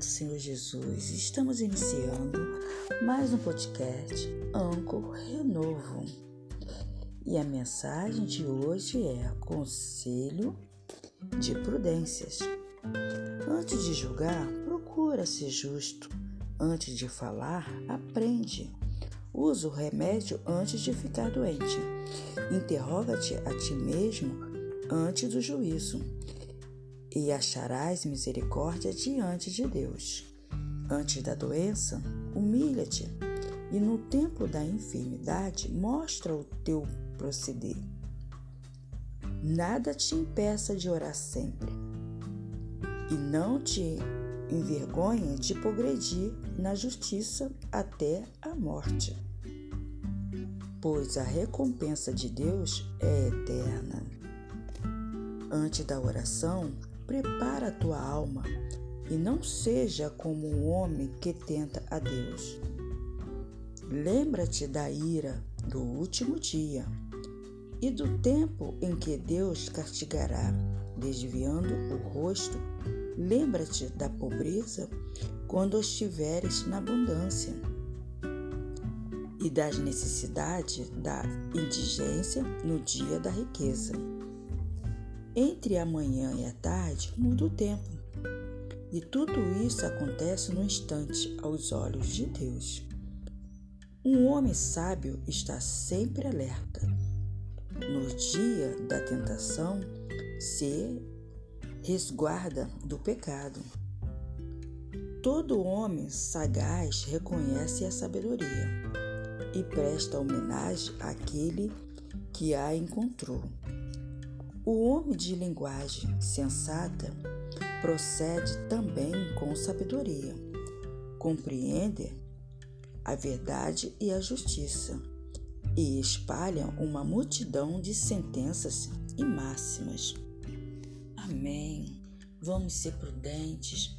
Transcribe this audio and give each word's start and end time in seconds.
Senhor 0.00 0.38
Jesus. 0.38 1.10
Estamos 1.10 1.60
iniciando 1.60 2.38
mais 3.04 3.32
um 3.34 3.38
podcast 3.38 4.26
Anco 4.54 5.10
Renovo. 5.10 6.04
E 7.26 7.36
a 7.36 7.44
mensagem 7.44 8.24
de 8.24 8.44
hoje 8.46 9.06
é 9.06 9.30
Conselho 9.40 10.56
de 11.38 11.54
Prudências. 11.56 12.38
Antes 13.46 13.84
de 13.84 13.92
julgar, 13.92 14.46
procura 14.64 15.26
ser 15.26 15.50
justo. 15.50 16.08
Antes 16.58 16.96
de 16.96 17.08
falar, 17.08 17.68
aprende. 17.86 18.74
Usa 19.34 19.68
o 19.68 19.70
remédio 19.70 20.40
antes 20.46 20.80
de 20.80 20.94
ficar 20.94 21.30
doente. 21.30 21.78
Interroga-te 22.50 23.34
a 23.34 23.58
ti 23.58 23.74
mesmo 23.74 24.32
antes 24.90 25.28
do 25.28 25.40
juízo 25.40 26.00
e 27.14 27.30
acharás 27.30 28.04
misericórdia 28.04 28.92
diante 28.92 29.50
de 29.50 29.66
Deus. 29.66 30.24
Antes 30.90 31.22
da 31.22 31.34
doença, 31.34 32.02
humilha-te, 32.34 33.08
e 33.70 33.80
no 33.80 33.98
tempo 33.98 34.46
da 34.46 34.64
enfermidade, 34.64 35.70
mostra 35.70 36.34
o 36.34 36.44
teu 36.64 36.86
proceder. 37.16 37.76
Nada 39.42 39.94
te 39.94 40.14
impeça 40.14 40.76
de 40.76 40.88
orar 40.88 41.14
sempre, 41.14 41.70
e 43.10 43.14
não 43.14 43.60
te 43.62 43.96
envergonhe 44.50 45.36
de 45.36 45.54
progredir 45.54 46.32
na 46.58 46.74
justiça 46.74 47.50
até 47.70 48.24
a 48.42 48.54
morte, 48.54 49.16
pois 50.80 51.16
a 51.16 51.22
recompensa 51.22 52.12
de 52.12 52.28
Deus 52.28 52.86
é 53.00 53.28
eterna. 53.28 54.02
Antes 55.50 55.84
da 55.84 56.00
oração, 56.00 56.72
prepara 57.12 57.68
a 57.68 57.72
tua 57.72 58.00
alma 58.00 58.42
e 59.10 59.14
não 59.16 59.42
seja 59.42 60.08
como 60.08 60.48
um 60.48 60.66
homem 60.70 61.10
que 61.20 61.34
tenta 61.34 61.82
a 61.90 61.98
Deus. 61.98 62.58
Lembra-te 63.90 64.66
da 64.66 64.90
ira 64.90 65.44
do 65.68 65.78
último 65.78 66.40
dia 66.40 66.86
e 67.82 67.90
do 67.90 68.16
tempo 68.20 68.74
em 68.80 68.96
que 68.96 69.18
Deus 69.18 69.68
castigará, 69.68 70.54
desviando 70.96 71.74
o 71.92 71.98
rosto. 72.08 72.56
Lembra-te 73.18 73.88
da 73.88 74.08
pobreza 74.08 74.88
quando 75.46 75.78
estiveres 75.78 76.66
na 76.66 76.78
abundância 76.78 77.52
e 79.38 79.50
das 79.50 79.76
necessidades 79.76 80.88
da 81.02 81.22
indigência 81.54 82.42
no 82.64 82.80
dia 82.80 83.20
da 83.20 83.28
riqueza. 83.28 83.92
Entre 85.34 85.78
a 85.78 85.86
manhã 85.86 86.34
e 86.34 86.44
a 86.44 86.52
tarde 86.52 87.14
muda 87.16 87.46
o 87.46 87.50
tempo. 87.50 87.88
E 88.92 89.00
tudo 89.00 89.32
isso 89.64 89.86
acontece 89.86 90.52
no 90.52 90.62
instante 90.62 91.34
aos 91.40 91.72
olhos 91.72 92.08
de 92.08 92.26
Deus. 92.26 92.82
Um 94.04 94.26
homem 94.26 94.52
sábio 94.52 95.18
está 95.26 95.58
sempre 95.58 96.26
alerta. 96.26 96.86
No 97.80 98.06
dia 98.14 98.76
da 98.86 99.00
tentação, 99.00 99.80
se 100.38 101.00
resguarda 101.82 102.68
do 102.84 102.98
pecado. 102.98 103.58
Todo 105.22 105.62
homem 105.62 106.10
sagaz 106.10 107.04
reconhece 107.04 107.86
a 107.86 107.90
sabedoria 107.90 108.68
e 109.54 109.62
presta 109.62 110.18
homenagem 110.18 110.94
àquele 111.00 111.72
que 112.34 112.54
a 112.54 112.76
encontrou. 112.76 113.42
O 114.64 114.84
homem 114.86 115.16
de 115.16 115.34
linguagem 115.34 116.20
sensata 116.20 117.12
procede 117.80 118.56
também 118.68 119.12
com 119.34 119.56
sabedoria, 119.56 120.36
compreende 121.18 122.12
a 123.04 123.16
verdade 123.16 123.92
e 124.00 124.12
a 124.12 124.20
justiça 124.20 125.02
e 125.76 125.98
espalha 125.98 126.66
uma 126.78 127.02
multidão 127.02 127.80
de 127.80 127.92
sentenças 127.92 128.88
e 129.18 129.24
máximas. 129.24 130.14
Amém. 131.16 132.00
Vamos 132.40 132.74
ser 132.74 132.92
prudentes, 132.92 133.96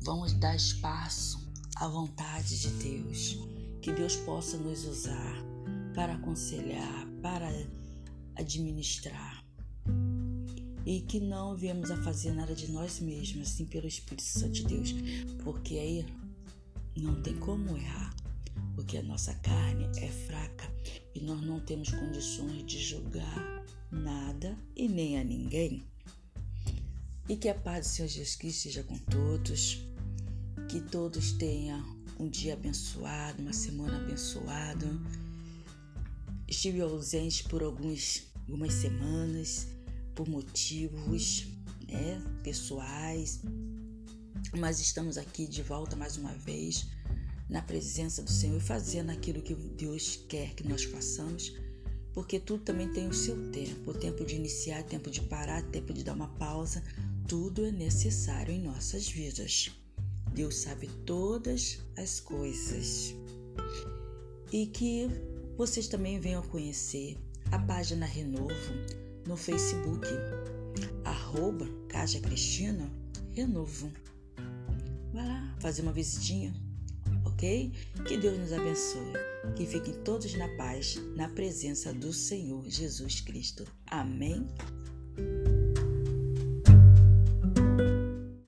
vamos 0.00 0.32
dar 0.34 0.54
espaço 0.54 1.44
à 1.74 1.88
vontade 1.88 2.60
de 2.60 2.68
Deus, 2.70 3.36
que 3.82 3.92
Deus 3.92 4.14
possa 4.14 4.56
nos 4.58 4.84
usar 4.84 5.34
para 5.92 6.14
aconselhar, 6.14 7.04
para 7.20 7.48
administrar 8.36 9.45
e 10.86 11.00
que 11.00 11.18
não 11.18 11.56
viemos 11.56 11.90
a 11.90 11.96
fazer 12.02 12.32
nada 12.32 12.54
de 12.54 12.70
nós 12.70 13.00
mesmos, 13.00 13.48
assim 13.48 13.64
pelo 13.66 13.88
Espírito 13.88 14.22
Santo 14.22 14.52
de 14.52 14.64
Deus, 14.64 14.94
porque 15.42 15.74
aí 15.74 16.06
não 16.96 17.20
tem 17.20 17.36
como 17.40 17.76
errar, 17.76 18.14
porque 18.76 18.96
a 18.96 19.02
nossa 19.02 19.34
carne 19.34 19.84
é 19.98 20.08
fraca 20.08 20.72
e 21.12 21.20
nós 21.20 21.42
não 21.42 21.58
temos 21.58 21.90
condições 21.90 22.64
de 22.64 22.78
julgar 22.78 23.64
nada 23.90 24.56
e 24.76 24.88
nem 24.88 25.18
a 25.18 25.24
ninguém. 25.24 25.82
E 27.28 27.36
que 27.36 27.48
a 27.48 27.54
paz 27.54 27.86
do 27.86 27.90
Senhor 27.90 28.08
Jesus 28.08 28.36
Cristo 28.36 28.62
seja 28.62 28.84
com 28.84 28.96
todos, 28.96 29.82
que 30.68 30.80
todos 30.80 31.32
tenham 31.32 31.96
um 32.16 32.28
dia 32.28 32.54
abençoado, 32.54 33.42
uma 33.42 33.52
semana 33.52 33.96
abençoada. 33.96 34.86
Estive 36.46 36.80
ausente 36.80 37.42
por 37.48 37.64
alguns, 37.64 38.22
algumas 38.46 38.72
semanas, 38.72 39.66
por 40.16 40.26
motivos 40.28 41.46
né, 41.86 42.20
pessoais, 42.42 43.40
mas 44.58 44.80
estamos 44.80 45.18
aqui 45.18 45.46
de 45.46 45.62
volta 45.62 45.94
mais 45.94 46.16
uma 46.16 46.32
vez 46.32 46.88
na 47.48 47.62
presença 47.62 48.22
do 48.22 48.30
Senhor, 48.30 48.58
fazendo 48.60 49.10
aquilo 49.10 49.42
que 49.42 49.54
Deus 49.54 50.16
quer 50.28 50.54
que 50.54 50.66
nós 50.66 50.84
façamos, 50.84 51.54
porque 52.14 52.40
tudo 52.40 52.64
também 52.64 52.90
tem 52.90 53.06
o 53.06 53.12
seu 53.12 53.50
tempo, 53.52 53.90
o 53.90 53.94
tempo 53.94 54.24
de 54.24 54.34
iniciar, 54.34 54.82
tempo 54.84 55.10
de 55.10 55.20
parar, 55.20 55.62
tempo 55.64 55.92
de 55.92 56.02
dar 56.02 56.14
uma 56.14 56.28
pausa, 56.28 56.82
tudo 57.28 57.66
é 57.66 57.70
necessário 57.70 58.52
em 58.54 58.62
nossas 58.62 59.06
vidas. 59.06 59.70
Deus 60.32 60.56
sabe 60.56 60.88
todas 61.04 61.78
as 61.96 62.20
coisas. 62.20 63.14
E 64.50 64.66
que 64.66 65.08
vocês 65.56 65.88
também 65.88 66.18
venham 66.18 66.42
conhecer 66.42 67.18
a 67.52 67.58
página 67.58 68.06
Renovo 68.06 69.05
no 69.26 69.36
Facebook, 69.36 70.06
arroba 71.04 71.66
Caja 71.88 72.20
Cristina 72.20 72.90
Renovo. 73.32 73.92
Vai 75.12 75.26
lá 75.26 75.56
fazer 75.60 75.82
uma 75.82 75.92
visitinha, 75.92 76.54
ok? 77.24 77.72
Que 78.06 78.16
Deus 78.16 78.38
nos 78.38 78.52
abençoe. 78.52 79.12
Que 79.54 79.66
fiquem 79.66 79.94
todos 80.02 80.34
na 80.34 80.48
paz, 80.56 80.96
na 81.16 81.28
presença 81.28 81.92
do 81.92 82.12
Senhor 82.12 82.64
Jesus 82.68 83.20
Cristo. 83.20 83.64
Amém. 83.86 84.46